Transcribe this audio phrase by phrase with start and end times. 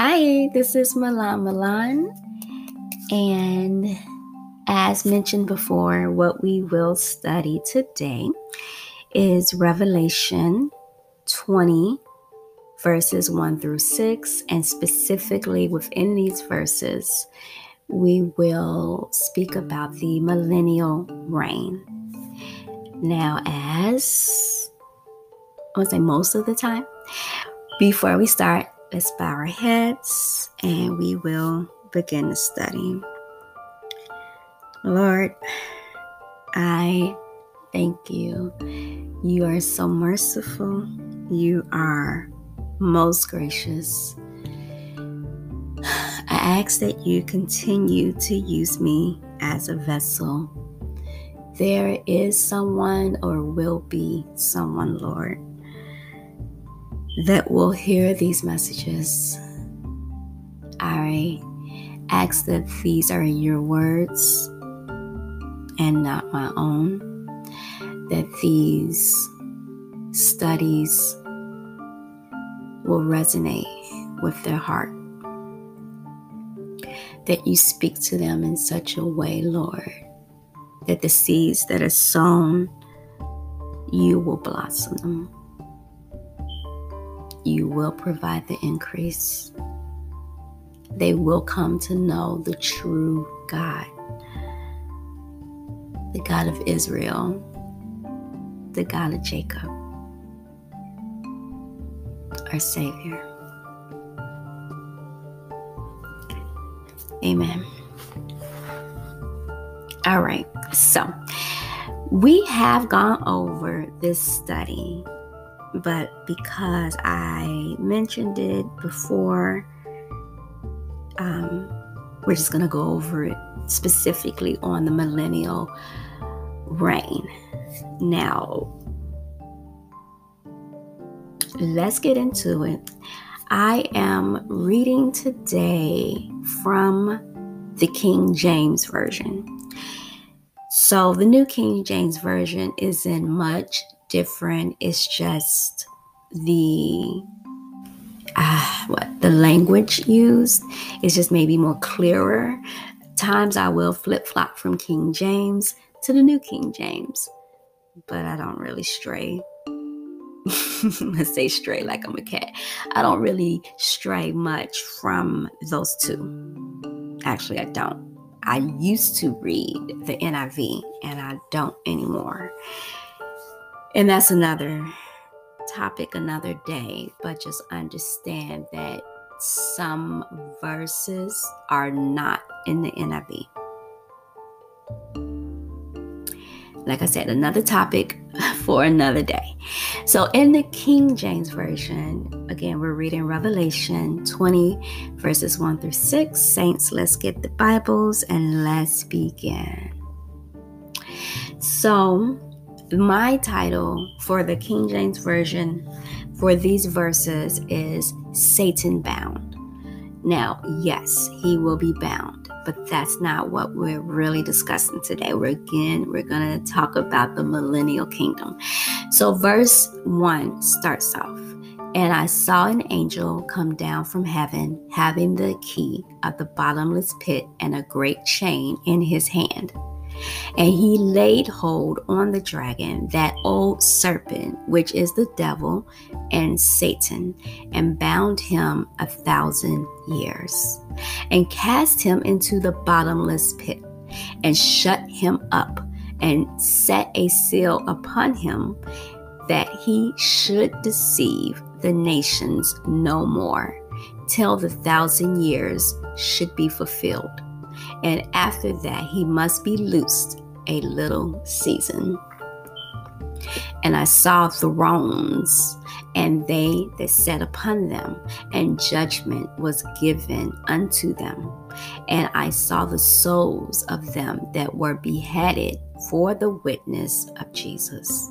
[0.00, 2.14] Hi, this is Milan Milan.
[3.10, 3.98] And
[4.68, 8.28] as mentioned before, what we will study today
[9.12, 10.70] is Revelation
[11.26, 11.98] 20,
[12.80, 14.44] verses 1 through 6.
[14.48, 17.26] And specifically within these verses,
[17.88, 21.84] we will speak about the millennial reign.
[23.02, 24.70] Now, as
[25.74, 26.86] I would say most of the time,
[27.80, 33.00] before we start, let's bow our heads and we will begin the study.
[34.84, 35.34] Lord,
[36.54, 37.14] I
[37.72, 38.52] thank you.
[39.22, 40.88] You are so merciful.
[41.30, 42.30] You are
[42.78, 44.16] most gracious.
[45.84, 50.50] I ask that you continue to use me as a vessel.
[51.56, 55.38] There is someone or will be someone, Lord,
[57.24, 59.36] that will hear these messages.
[60.78, 61.40] I
[62.10, 64.46] ask that these are your words
[65.80, 66.98] and not my own,
[68.10, 69.12] that these
[70.12, 71.16] studies
[72.84, 74.92] will resonate with their heart,
[77.26, 79.92] that you speak to them in such a way, Lord,
[80.86, 82.70] that the seeds that are sown,
[83.92, 85.37] you will blossom them
[87.44, 89.52] you will provide the increase.
[90.96, 93.86] They will come to know the true God,
[96.12, 97.42] the God of Israel,
[98.72, 99.68] the God of Jacob,
[102.52, 103.24] our Savior.
[107.24, 107.64] Amen.
[110.06, 111.12] All right, so
[112.10, 115.04] we have gone over this study
[115.74, 119.66] but because I mentioned it before,
[121.18, 121.68] um,
[122.26, 125.68] we're just going to go over it specifically on the millennial
[126.66, 127.28] reign.
[128.00, 128.74] Now,
[131.60, 132.90] let's get into it.
[133.50, 136.30] I am reading today
[136.62, 137.20] from
[137.76, 139.46] the King James Version.
[140.70, 144.76] So, the New King James Version is in much different.
[144.80, 145.86] It's just
[146.30, 147.22] the
[148.36, 150.62] uh, what the language used
[151.02, 152.60] is just maybe more clearer.
[153.16, 157.28] Times I will flip flop from King James to the New King James,
[158.06, 159.40] but I don't really stray.
[161.00, 162.50] Let's say stray like I'm a cat.
[162.92, 167.18] I don't really stray much from those two.
[167.24, 168.08] Actually, I don't.
[168.44, 169.76] I used to read
[170.06, 172.50] the NIV and I don't anymore.
[173.94, 174.86] And that's another
[175.74, 177.12] topic, another day.
[177.22, 179.02] But just understand that
[179.38, 180.24] some
[180.60, 183.46] verses are not in the NIV.
[186.86, 188.18] Like I said, another topic
[188.62, 189.56] for another day.
[190.06, 196.40] So, in the King James Version, again, we're reading Revelation 20, verses 1 through 6.
[196.40, 199.92] Saints, let's get the Bibles and let's begin.
[201.58, 202.47] So,
[202.92, 205.86] my title for the King James Version
[206.38, 209.56] for these verses is Satan Bound.
[210.24, 215.34] Now, yes, he will be bound, but that's not what we're really discussing today.
[215.34, 218.58] We're again, we're going to talk about the millennial kingdom.
[219.10, 221.38] So, verse 1 starts off
[221.94, 227.14] And I saw an angel come down from heaven, having the key of the bottomless
[227.20, 229.72] pit and a great chain in his hand.
[230.56, 235.86] And he laid hold on the dragon, that old serpent, which is the devil
[236.30, 237.34] and Satan,
[237.72, 240.80] and bound him a thousand years,
[241.30, 243.82] and cast him into the bottomless pit,
[244.42, 245.80] and shut him up,
[246.20, 248.76] and set a seal upon him,
[249.48, 253.78] that he should deceive the nations no more,
[254.26, 257.40] till the thousand years should be fulfilled
[258.02, 262.18] and after that he must be loosed a little season.
[263.84, 265.78] And I saw thrones,
[266.16, 268.20] and they that sat upon them,
[268.52, 271.50] and judgment was given unto them.
[272.08, 275.76] And I saw the souls of them that were beheaded
[276.10, 278.30] for the witness of Jesus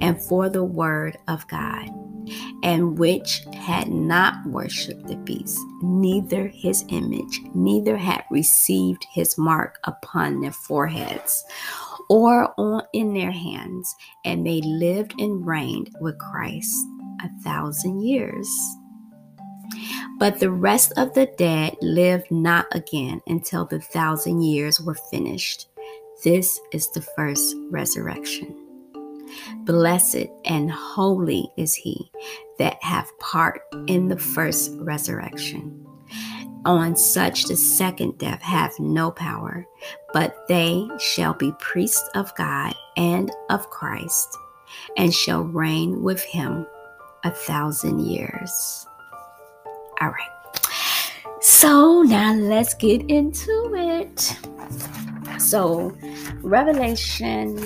[0.00, 1.88] and for the word of God
[2.62, 9.78] and which had not worshipped the beast, neither his image, neither had received his mark
[9.84, 11.44] upon their foreheads
[12.08, 16.76] or on in their hands, and they lived and reigned with Christ
[17.22, 18.48] a thousand years.
[20.18, 25.68] But the rest of the dead lived not again until the thousand years were finished.
[26.22, 28.61] This is the first resurrection.
[29.64, 32.10] Blessed and holy is he
[32.58, 35.78] that hath part in the first resurrection.
[36.64, 39.66] On such the second death hath no power,
[40.12, 44.38] but they shall be priests of God and of Christ,
[44.96, 46.66] and shall reign with him
[47.24, 48.86] a thousand years.
[50.00, 50.28] All right.
[51.40, 54.36] So now let's get into it.
[55.40, 55.92] So,
[56.42, 57.56] Revelation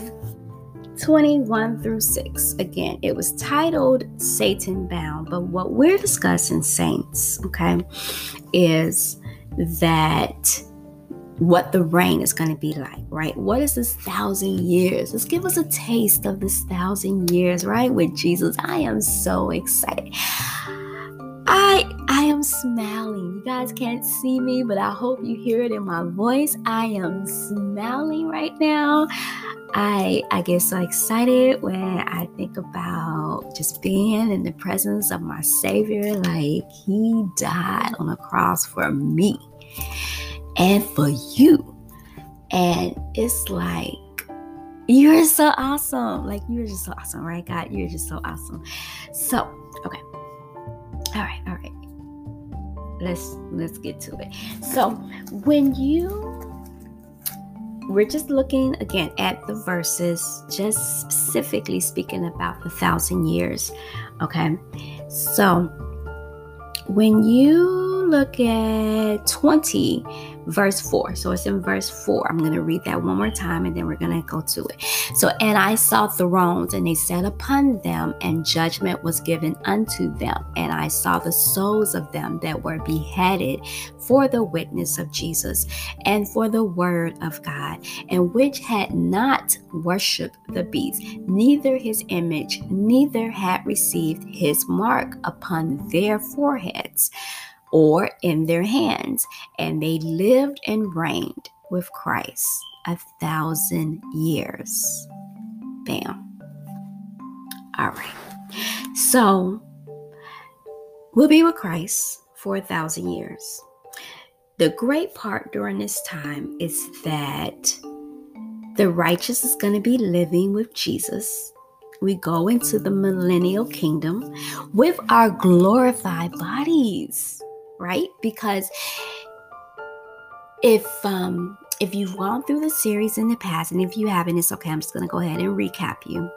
[1.01, 2.55] 21 through 6.
[2.59, 7.81] Again, it was titled Satan Bound, but what we're discussing, saints, okay,
[8.53, 9.21] is
[9.81, 10.63] that
[11.39, 13.37] what the reign is going to be like, right?
[13.37, 15.13] What is this thousand years?
[15.13, 17.93] Let's give us a taste of this thousand years, right?
[17.93, 18.57] With Jesus.
[18.59, 20.15] I am so excited.
[22.47, 23.37] Smiling.
[23.37, 26.57] You guys can't see me, but I hope you hear it in my voice.
[26.65, 29.09] I am smiling right now.
[29.75, 35.23] I I get so excited when I think about just being in the presence of
[35.23, 36.15] my Savior.
[36.15, 39.39] Like He died on the cross for me
[40.57, 41.75] and for you.
[42.53, 43.93] And it's like,
[44.89, 46.27] you're so awesome.
[46.27, 47.73] Like, you're just so awesome, right, God?
[47.73, 48.63] You're just so awesome.
[49.13, 49.53] So,
[49.85, 50.01] okay.
[51.15, 51.73] All right, all right.
[53.01, 54.33] Let's let's get to it.
[54.65, 54.91] So,
[55.45, 56.37] when you
[57.89, 63.71] we're just looking again at the verses, just specifically speaking about the thousand years.
[64.21, 64.59] Okay.
[65.09, 65.65] So
[66.89, 67.63] when you
[68.09, 70.05] look at 20
[70.47, 71.15] verse 4.
[71.15, 72.29] So it's in verse 4.
[72.31, 74.65] I'm going to read that one more time and then we're going to go to
[74.67, 74.83] it.
[75.17, 80.15] So, and I saw thrones and they sat upon them, and judgment was given unto
[80.19, 80.45] them.
[80.57, 83.61] And I saw the souls of them that were beheaded
[83.99, 85.67] for the witness of Jesus
[86.05, 92.05] and for the word of God, and which had not worshiped the beast, neither his
[92.09, 97.11] image, neither had received his mark upon their foreheads
[97.77, 99.27] or in their hands,
[99.59, 102.49] and they lived and reigned with Christ
[102.87, 105.07] a thousand years.
[105.85, 106.39] Bam.
[107.77, 108.15] All right.
[109.11, 109.63] So
[111.15, 113.61] we'll be with Christ for a thousand years.
[114.57, 117.79] The great part during this time is that
[118.79, 121.53] the righteous is going to be living with Jesus.
[122.01, 124.35] We go into the millennial kingdom
[124.73, 127.43] with our glorified bodies
[127.79, 128.09] right?
[128.23, 128.71] Because
[130.63, 134.39] if um if you've gone through the series in the past, and if you haven't,
[134.39, 134.71] it's okay.
[134.71, 136.31] I'm just gonna go ahead and recap you.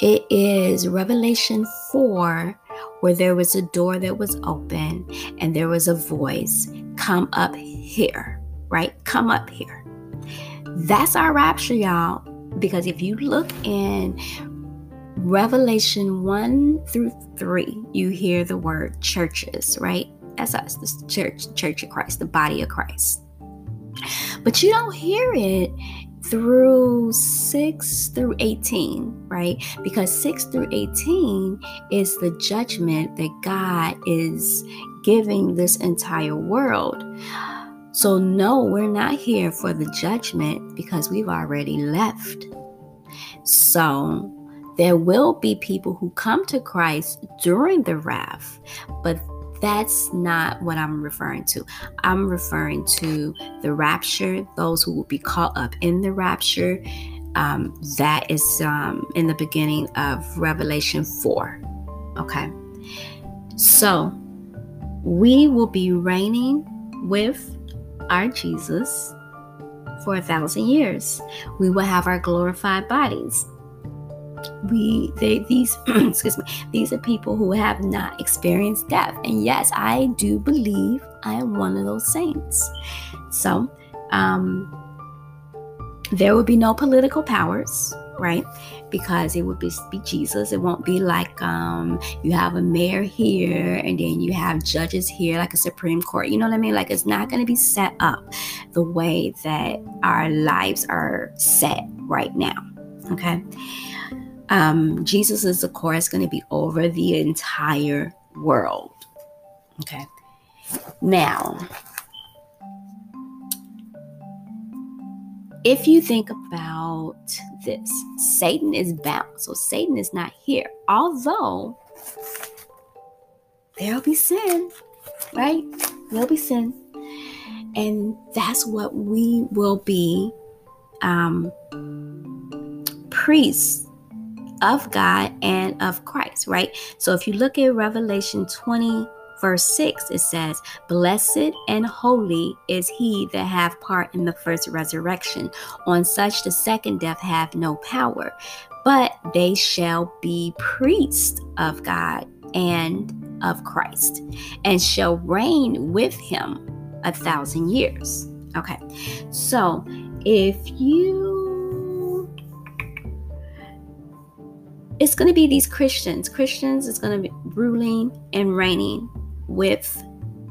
[0.00, 2.58] It is Revelation 4
[3.00, 5.06] where there was a door that was open
[5.38, 8.92] and there was a voice, Come up here, right?
[9.04, 9.84] Come up here.
[10.66, 12.18] That's our rapture, y'all.
[12.58, 14.18] Because if you look in
[15.16, 20.06] Revelation 1 through 3, you hear the word churches, right?
[20.42, 23.22] That's us, the church, church of Christ, the body of Christ.
[24.42, 25.70] But you don't hear it
[26.24, 29.62] through 6 through 18, right?
[29.84, 31.60] Because 6 through 18
[31.92, 34.64] is the judgment that God is
[35.04, 37.04] giving this entire world.
[37.92, 42.46] So, no, we're not here for the judgment because we've already left.
[43.44, 44.28] So,
[44.76, 48.58] there will be people who come to Christ during the wrath,
[49.04, 49.20] but
[49.62, 51.64] that's not what I'm referring to.
[52.02, 56.84] I'm referring to the rapture, those who will be caught up in the rapture.
[57.36, 61.62] Um, that is um, in the beginning of Revelation 4.
[62.18, 62.50] Okay.
[63.56, 64.12] So
[65.04, 66.66] we will be reigning
[67.08, 67.56] with
[68.10, 69.14] our Jesus
[70.04, 71.22] for a thousand years.
[71.60, 73.46] We will have our glorified bodies
[74.70, 79.14] we they these excuse me these are people who have not experienced death.
[79.24, 82.70] And yes i do believe i am one of those saints.
[83.30, 83.70] So
[84.10, 84.78] um
[86.12, 88.44] there will be no political powers right?
[88.90, 90.52] Because it would be, be jesus.
[90.52, 95.08] It won't be like um you have a mayor here and then you have judges
[95.08, 96.28] here like a supreme court.
[96.28, 96.74] You know what i mean?
[96.74, 98.22] Like it's not going to be set up
[98.72, 102.54] the way that our lives are set right now
[103.10, 103.42] okay
[104.52, 108.92] um, Jesus is, of course, going to be over the entire world.
[109.80, 110.04] Okay.
[111.00, 111.58] Now,
[115.64, 117.16] if you think about
[117.64, 117.90] this,
[118.38, 119.40] Satan is bound.
[119.40, 120.66] So Satan is not here.
[120.86, 121.78] Although
[123.78, 124.70] there'll be sin,
[125.32, 125.64] right?
[126.10, 126.74] There'll be sin.
[127.74, 130.30] And that's what we will be
[131.00, 131.50] um,
[133.08, 133.86] priests
[134.62, 136.74] of God and of Christ, right?
[136.98, 139.06] So if you look at Revelation 20,
[139.40, 144.68] verse 6, it says, Blessed and holy is he that hath part in the first
[144.68, 145.50] resurrection.
[145.86, 148.32] On such the second death hath no power,
[148.84, 154.22] but they shall be priests of God and of Christ,
[154.64, 156.68] and shall reign with him
[157.04, 158.28] a thousand years.
[158.56, 158.78] Okay,
[159.30, 159.84] so
[160.24, 161.41] if you,
[165.02, 166.28] it's going to be these Christians.
[166.28, 169.10] Christians is going to be ruling and reigning
[169.48, 170.00] with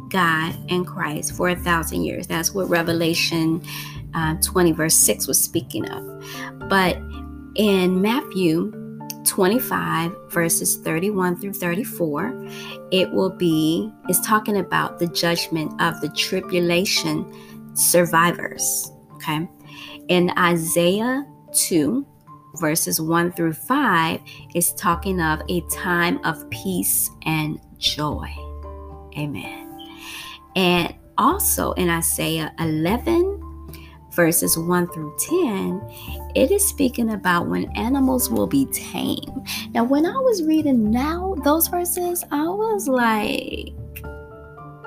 [0.10, 2.27] God and Christ for a thousand years.
[2.27, 3.63] That's what Revelation
[4.13, 6.25] uh, 20, verse 6 was speaking of.
[6.67, 6.98] But
[7.55, 8.74] in Matthew
[9.25, 12.34] 25 verses 31 through 34
[12.91, 17.31] it will be is talking about the judgment of the tribulation
[17.75, 19.48] survivors okay
[20.08, 22.05] in isaiah 2
[22.55, 24.20] verses 1 through 5
[24.55, 28.29] is talking of a time of peace and joy.
[29.17, 29.89] Amen.
[30.55, 33.41] And also in isaiah 11
[34.12, 35.81] verses 1 through 10,
[36.36, 39.43] it is speaking about when animals will be tame.
[39.74, 43.74] Now, when I was reading now those verses, I was like,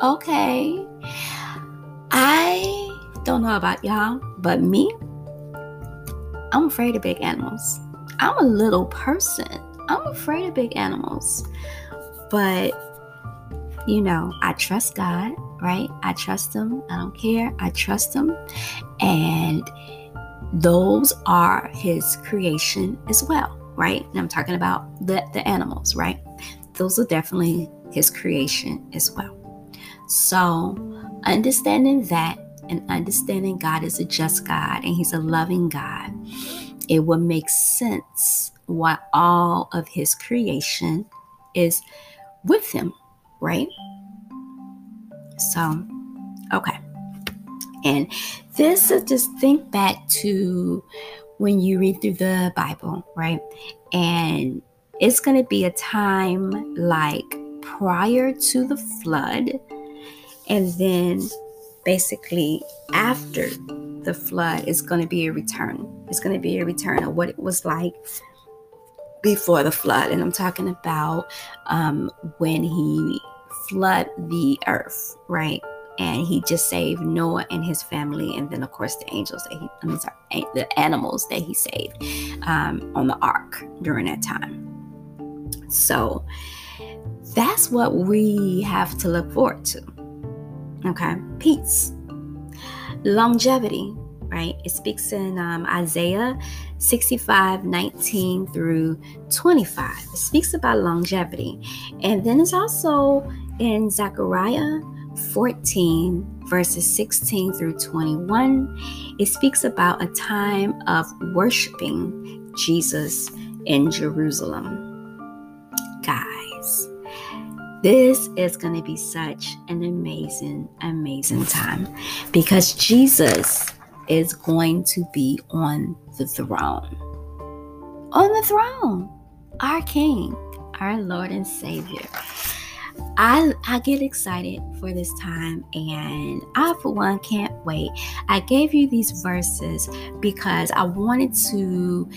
[0.02, 0.86] okay,
[2.10, 4.92] I don't know about y'all, but me,
[6.54, 7.80] I'm afraid of big animals.
[8.20, 9.48] I'm a little person.
[9.88, 11.46] I'm afraid of big animals.
[12.30, 12.72] But,
[13.86, 15.34] you know, I trust God
[15.64, 15.88] right?
[16.02, 16.82] I trust him.
[16.90, 17.52] I don't care.
[17.58, 18.36] I trust him.
[19.00, 19.68] And
[20.52, 24.04] those are his creation as well, right?
[24.10, 26.20] And I'm talking about the, the animals, right?
[26.74, 29.40] Those are definitely his creation as well.
[30.06, 30.76] So,
[31.24, 36.12] understanding that and understanding God is a just God and he's a loving God,
[36.88, 41.04] it would make sense why all of his creation
[41.54, 41.80] is
[42.44, 42.92] with him,
[43.40, 43.68] right?
[45.52, 45.84] So,
[46.52, 46.78] okay.
[47.84, 48.10] And
[48.56, 50.82] this is just think back to
[51.38, 53.40] when you read through the Bible, right?
[53.92, 54.62] And
[55.00, 57.24] it's going to be a time like
[57.60, 59.50] prior to the flood,
[60.48, 61.20] and then
[61.84, 62.62] basically
[62.92, 63.48] after
[64.04, 66.06] the flood is going to be a return.
[66.08, 67.94] It's going to be a return of what it was like
[69.22, 70.10] before the flood.
[70.10, 71.32] And I'm talking about
[71.66, 73.20] um, when he
[73.68, 75.60] flood the earth, right?
[75.98, 79.52] And he just saved Noah and his family, and then of course the angels that
[79.52, 82.02] he, I mean, sorry, the animals that he saved
[82.42, 84.60] um, on the ark during that time.
[85.70, 86.24] So
[87.34, 89.93] that's what we have to look forward to.
[90.86, 91.92] Okay, peace,
[93.04, 94.54] longevity, right?
[94.64, 96.38] It speaks in um, Isaiah
[96.78, 99.00] 65 19 through
[99.30, 99.90] 25.
[99.90, 101.60] It speaks about longevity.
[102.02, 103.26] And then it's also
[103.58, 104.80] in Zechariah
[105.32, 113.30] 14, verses 16 through 21, it speaks about a time of worshiping Jesus
[113.66, 114.83] in Jerusalem.
[117.84, 121.86] This is going to be such an amazing, amazing time
[122.32, 123.70] because Jesus
[124.08, 126.96] is going to be on the throne.
[128.10, 129.10] On the throne,
[129.60, 130.34] our King,
[130.80, 132.08] our Lord and Savior.
[133.18, 137.90] I I get excited for this time and I for one can't wait.
[138.30, 142.08] I gave you these verses because I wanted to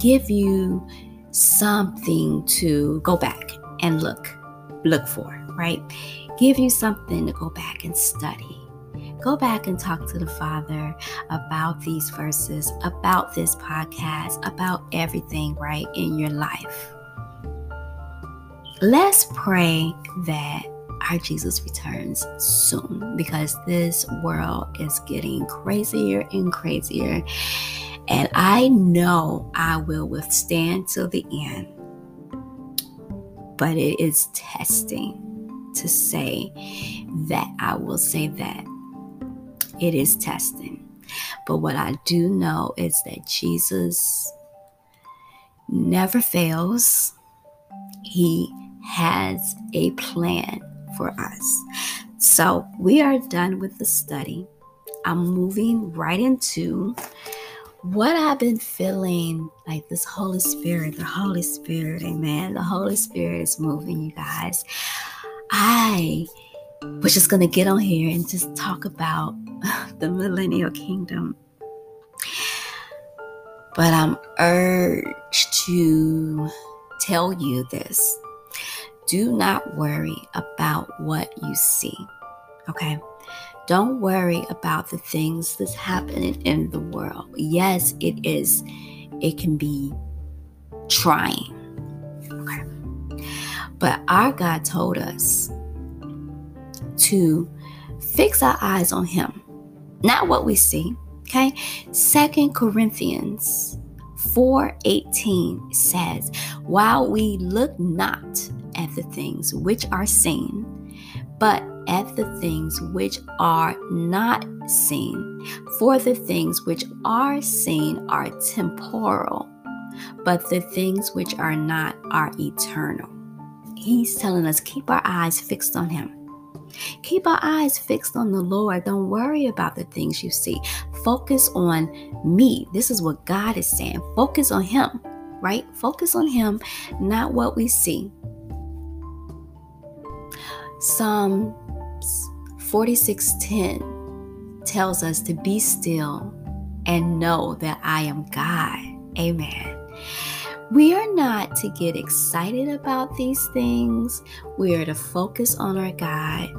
[0.00, 0.84] give you
[1.30, 3.52] something to go back
[3.82, 4.41] and look
[4.84, 5.82] look for, right?
[6.38, 8.58] Give you something to go back and study.
[9.22, 10.94] Go back and talk to the Father
[11.30, 16.92] about these verses, about this podcast, about everything, right, in your life.
[18.80, 19.92] Let's pray
[20.26, 20.64] that
[21.08, 27.22] our Jesus returns soon because this world is getting crazier and crazier.
[28.08, 31.68] And I know I will withstand till the end.
[33.62, 36.52] But it is testing to say
[37.28, 38.64] that I will say that.
[39.80, 40.84] It is testing.
[41.46, 44.32] But what I do know is that Jesus
[45.68, 47.14] never fails.
[48.02, 48.52] He
[48.84, 50.60] has a plan
[50.96, 51.64] for us.
[52.18, 54.44] So we are done with the study.
[55.04, 56.96] I'm moving right into
[57.82, 62.54] what I've been feeling like this Holy Spirit, the Holy Spirit, amen.
[62.54, 64.64] The Holy Spirit is moving, you guys.
[65.50, 66.26] I
[66.82, 69.34] we're just going to get on here and just talk about
[69.98, 71.36] the millennial kingdom.
[73.74, 76.48] But I'm urged to
[77.00, 78.18] tell you this
[79.08, 81.96] do not worry about what you see.
[82.68, 82.98] Okay?
[83.66, 87.32] Don't worry about the things that's happening in the world.
[87.36, 88.64] Yes, it is.
[89.20, 89.92] It can be
[90.88, 91.58] trying.
[92.30, 92.62] Okay.
[93.78, 95.50] But our God told us
[96.96, 97.48] to
[98.00, 99.42] fix our eyes on him,
[100.02, 100.94] not what we see.
[101.22, 101.54] Okay?
[101.92, 103.78] Second Corinthians
[104.34, 106.30] 4:18 says,
[106.64, 110.66] "While we look not at the things which are seen,
[111.38, 115.46] but at the things which are not seen.
[115.78, 119.48] For the things which are seen are temporal,
[120.24, 123.08] but the things which are not are eternal."
[123.76, 126.10] He's telling us keep our eyes fixed on him.
[127.02, 128.84] Keep our eyes fixed on the Lord.
[128.84, 130.60] Don't worry about the things you see.
[131.04, 131.90] Focus on
[132.24, 132.66] me.
[132.72, 134.00] This is what God is saying.
[134.16, 135.00] Focus on Him,
[135.40, 135.64] right?
[135.74, 136.60] Focus on Him,
[137.00, 138.10] not what we see.
[140.82, 141.54] Psalm
[142.58, 146.34] 46:10 tells us to be still
[146.86, 148.80] and know that I am God.
[149.16, 149.76] Amen.
[150.72, 154.24] We are not to get excited about these things.
[154.58, 156.50] We are to focus on our God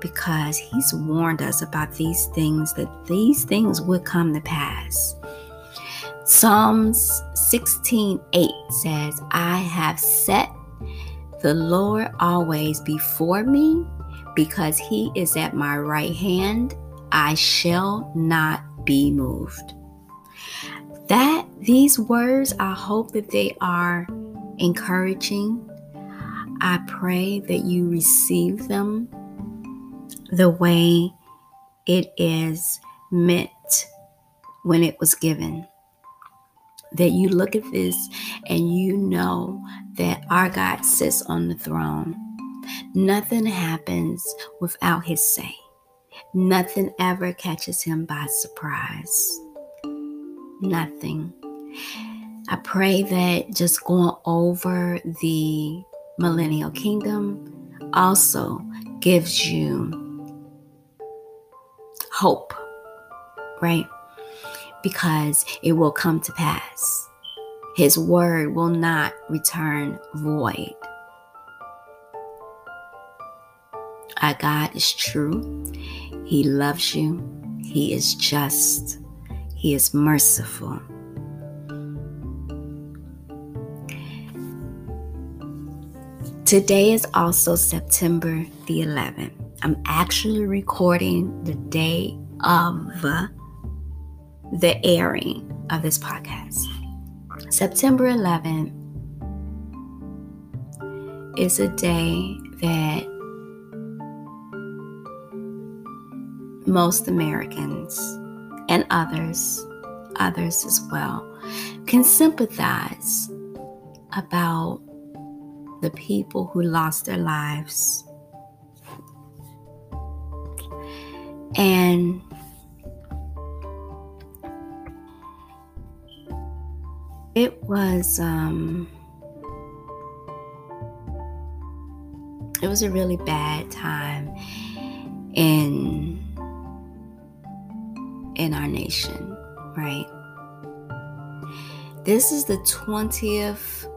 [0.00, 5.16] because He's warned us about these things, that these things would come to pass.
[6.24, 10.52] Psalms 16:8 says, I have set
[11.46, 13.86] the Lord always before me
[14.34, 16.74] because He is at my right hand.
[17.12, 19.74] I shall not be moved
[21.08, 24.06] that these words, I hope that they are
[24.58, 25.70] encouraging.
[26.60, 29.08] I pray that you receive them
[30.32, 31.12] the way
[31.86, 33.50] it is meant
[34.64, 35.66] when it was given.
[36.96, 37.96] That you look at this
[38.46, 39.62] and you know
[39.96, 42.16] that our God sits on the throne.
[42.94, 44.24] Nothing happens
[44.60, 45.54] without his say.
[46.34, 49.40] Nothing ever catches him by surprise
[50.60, 51.32] nothing.
[52.48, 55.82] I pray that just going over the
[56.18, 58.64] millennial kingdom also
[59.00, 60.32] gives you
[62.12, 62.54] hope,
[63.60, 63.86] right?
[64.86, 67.08] Because it will come to pass.
[67.74, 70.76] His word will not return void.
[74.22, 75.42] Our God is true.
[76.24, 77.18] He loves you.
[77.64, 79.00] He is just.
[79.56, 80.80] He is merciful.
[86.44, 89.32] Today is also September the 11th.
[89.62, 93.02] I'm actually recording the day of
[94.52, 96.64] the airing of this podcast.
[97.52, 98.72] September 11th
[101.38, 103.06] is a day that
[106.66, 107.98] most Americans
[108.68, 109.64] and others,
[110.16, 111.24] others as well,
[111.86, 113.30] can sympathize
[114.16, 114.80] about
[115.82, 118.04] the people who lost their lives.
[121.56, 122.22] And
[127.36, 128.88] it was um
[132.62, 134.34] it was a really bad time
[135.34, 136.18] in
[138.36, 139.36] in our nation,
[139.76, 140.06] right?
[142.04, 143.90] This is the 20th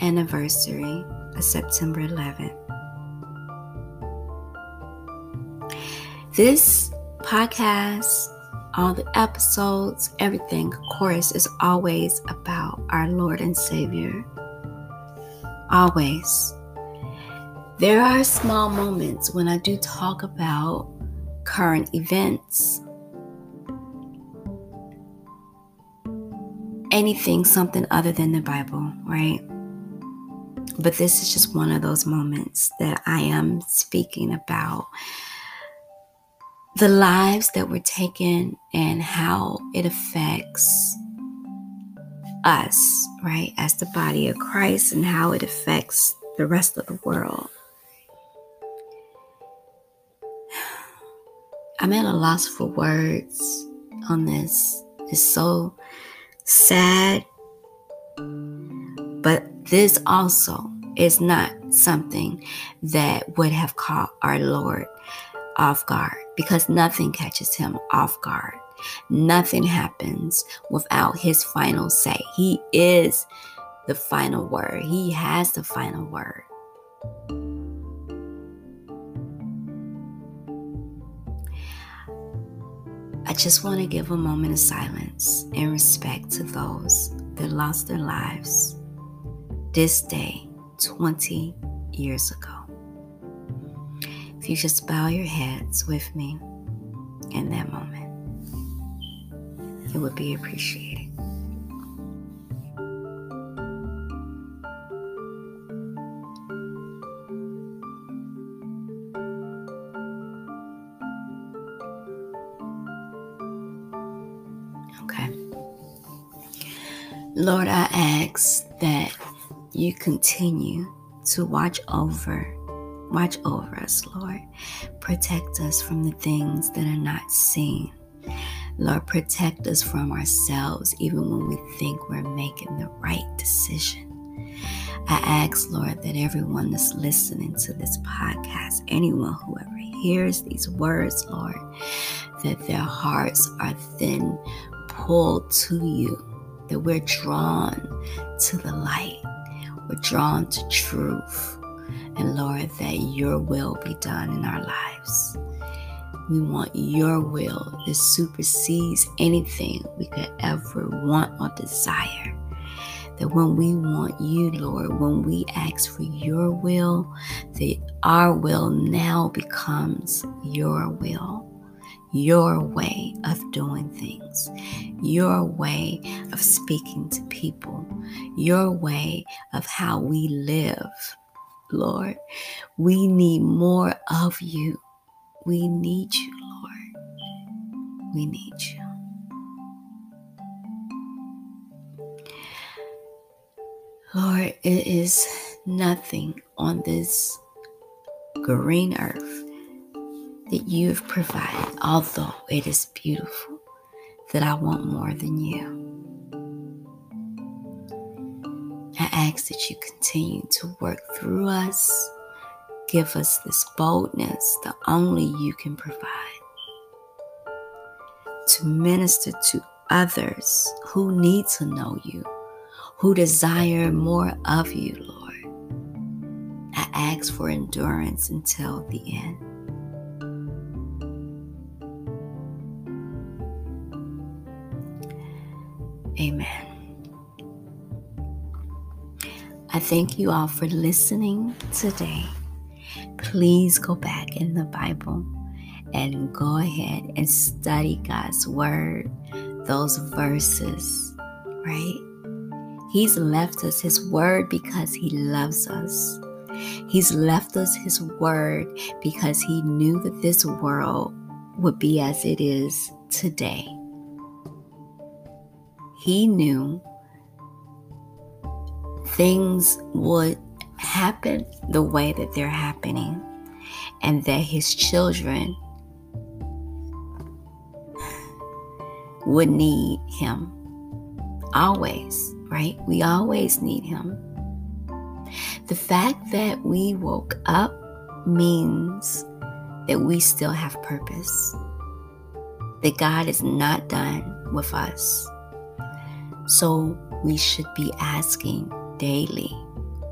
[0.00, 2.54] anniversary of September 11th.
[6.34, 8.37] This podcast,
[8.78, 14.24] all the episodes, everything, of course, is always about our Lord and Savior.
[15.68, 16.54] Always.
[17.78, 20.88] There are small moments when I do talk about
[21.44, 22.80] current events
[26.92, 29.40] anything something other than the Bible, right?
[30.78, 34.86] But this is just one of those moments that I am speaking about
[36.78, 40.96] the lives that were taken and how it affects
[42.44, 47.00] us, right, as the body of Christ, and how it affects the rest of the
[47.04, 47.48] world.
[51.80, 53.66] I'm at a loss for words
[54.08, 54.84] on this.
[55.08, 55.74] It's so
[56.44, 57.24] sad.
[58.16, 62.44] But this also is not something
[62.84, 64.86] that would have caught our Lord
[65.56, 68.54] off guard because nothing catches him off guard.
[69.10, 72.16] Nothing happens without his final say.
[72.36, 73.26] He is
[73.88, 76.44] the final word, he has the final word.
[83.26, 87.88] I just want to give a moment of silence in respect to those that lost
[87.88, 88.76] their lives
[89.72, 90.48] this day
[90.84, 91.52] 20
[91.90, 92.57] years ago.
[94.48, 96.38] You just bow your heads with me
[97.32, 98.08] in that moment,
[99.94, 100.88] it would be appreciated.
[117.34, 119.16] Lord, I ask that
[119.72, 120.92] you continue
[121.26, 122.57] to watch over
[123.10, 124.40] watch over us, Lord.
[125.00, 127.92] Protect us from the things that are not seen.
[128.78, 134.08] Lord, protect us from ourselves even when we think we're making the right decision.
[135.08, 140.68] I ask, Lord, that everyone that's listening to this podcast, anyone who ever hears these
[140.68, 141.56] words, Lord,
[142.44, 144.38] that their hearts are then
[144.88, 146.24] pulled to you
[146.68, 147.74] that we're drawn
[148.40, 149.20] to the light,
[149.88, 151.58] we're drawn to truth.
[152.16, 155.36] And Lord, that your will be done in our lives.
[156.30, 162.34] We want your will that supersedes anything we could ever want or desire.
[163.18, 167.12] That when we want you, Lord, when we ask for your will,
[167.54, 171.48] that our will now becomes your will
[172.12, 174.50] your way of doing things,
[175.02, 176.00] your way
[176.32, 177.86] of speaking to people,
[178.36, 181.16] your way of how we live.
[181.72, 182.16] Lord,
[182.76, 184.78] we need more of you.
[185.46, 188.14] We need you, Lord.
[188.14, 188.88] We need you.
[194.14, 195.28] Lord, it is
[195.66, 197.38] nothing on this
[198.42, 199.44] green earth
[200.50, 203.60] that you've provided, although it is beautiful,
[204.32, 205.97] that I want more than you.
[209.18, 212.10] Ask that you continue to work through us,
[212.88, 216.40] give us this boldness that only you can provide,
[218.46, 222.22] to minister to others who need to know you,
[222.96, 225.34] who desire more of you, Lord.
[226.76, 229.44] I ask for endurance until the end.
[236.20, 236.57] Amen.
[239.78, 242.24] I thank you all for listening today.
[243.18, 245.24] Please go back in the Bible
[245.94, 249.08] and go ahead and study God's Word,
[249.66, 251.14] those verses,
[251.64, 251.94] right?
[252.92, 256.18] He's left us His Word because He loves us.
[256.88, 258.66] He's left us His Word
[259.00, 261.14] because He knew that this world
[261.56, 263.64] would be as it is today.
[266.00, 266.82] He knew
[269.18, 270.38] things would
[270.76, 273.20] happen the way that they're happening
[274.00, 275.56] and that his children
[279.26, 280.52] would need him
[281.52, 282.78] always, right?
[282.86, 284.16] We always need him.
[285.66, 287.74] The fact that we woke up
[288.24, 289.24] means
[289.88, 291.56] that we still have purpose,
[292.84, 295.28] that God is not done with us.
[296.46, 299.48] So we should be asking daily,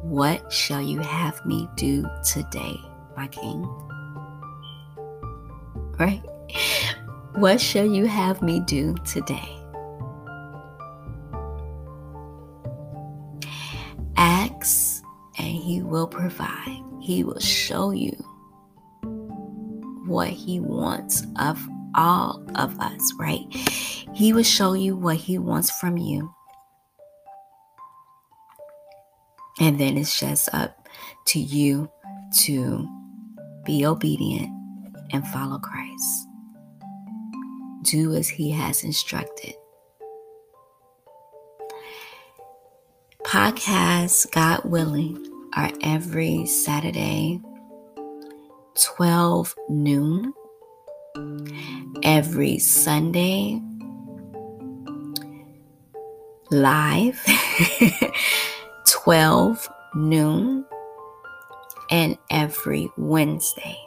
[0.03, 2.81] What shall you have me do today,
[3.17, 3.63] my King?
[5.99, 6.23] Right?
[7.35, 9.59] What shall you have me do today?
[14.17, 15.03] Ask
[15.39, 16.83] and He will provide.
[17.01, 18.17] He will show you
[20.07, 21.61] what He wants of
[21.95, 23.45] all of us, right?
[24.15, 26.33] He will show you what He wants from you.
[29.59, 30.89] And then it's just up
[31.27, 31.91] to you
[32.41, 32.89] to
[33.65, 34.51] be obedient
[35.13, 36.29] and follow Christ.
[37.83, 39.55] Do as He has instructed.
[43.25, 47.41] Podcasts, God willing, are every Saturday,
[48.75, 50.35] 12 noon,
[52.03, 53.61] every Sunday,
[56.51, 57.21] live
[59.07, 60.65] 12 noon
[61.93, 63.79] And every Wednesday,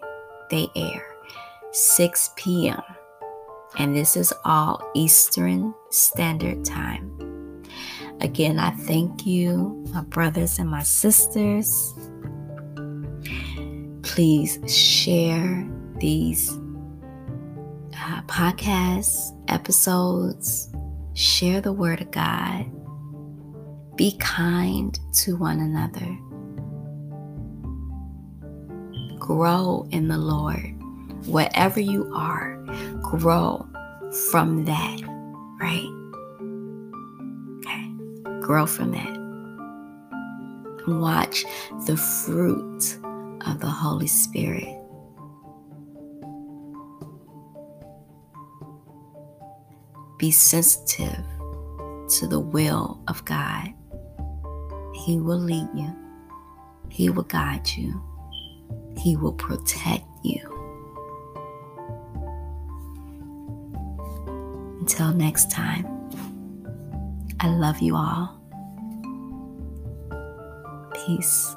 [0.49, 1.05] they air
[1.73, 2.81] 6 p.m.
[3.77, 7.65] And this is all Eastern Standard Time.
[8.21, 11.93] Again, I thank you, my brothers and my sisters.
[14.03, 16.49] Please share these
[17.93, 20.69] uh, podcast episodes,
[21.13, 22.78] share the Word of God,
[23.99, 26.07] be kind to one another,
[29.19, 30.73] grow in the Lord.
[31.25, 32.55] Wherever you are,
[33.01, 33.67] grow
[34.31, 35.01] from that,
[35.59, 35.91] right?
[37.57, 39.17] Okay, grow from that.
[40.87, 41.43] Watch
[41.85, 42.97] the fruit
[43.47, 44.77] of the Holy Spirit
[50.17, 51.25] Be sensitive
[52.09, 53.73] to the will of God.
[55.05, 55.95] He will lead you,
[56.89, 58.01] He will guide you,
[58.97, 60.41] He will protect you.
[64.79, 65.85] Until next time,
[67.39, 68.39] I love you all.
[71.05, 71.55] Peace.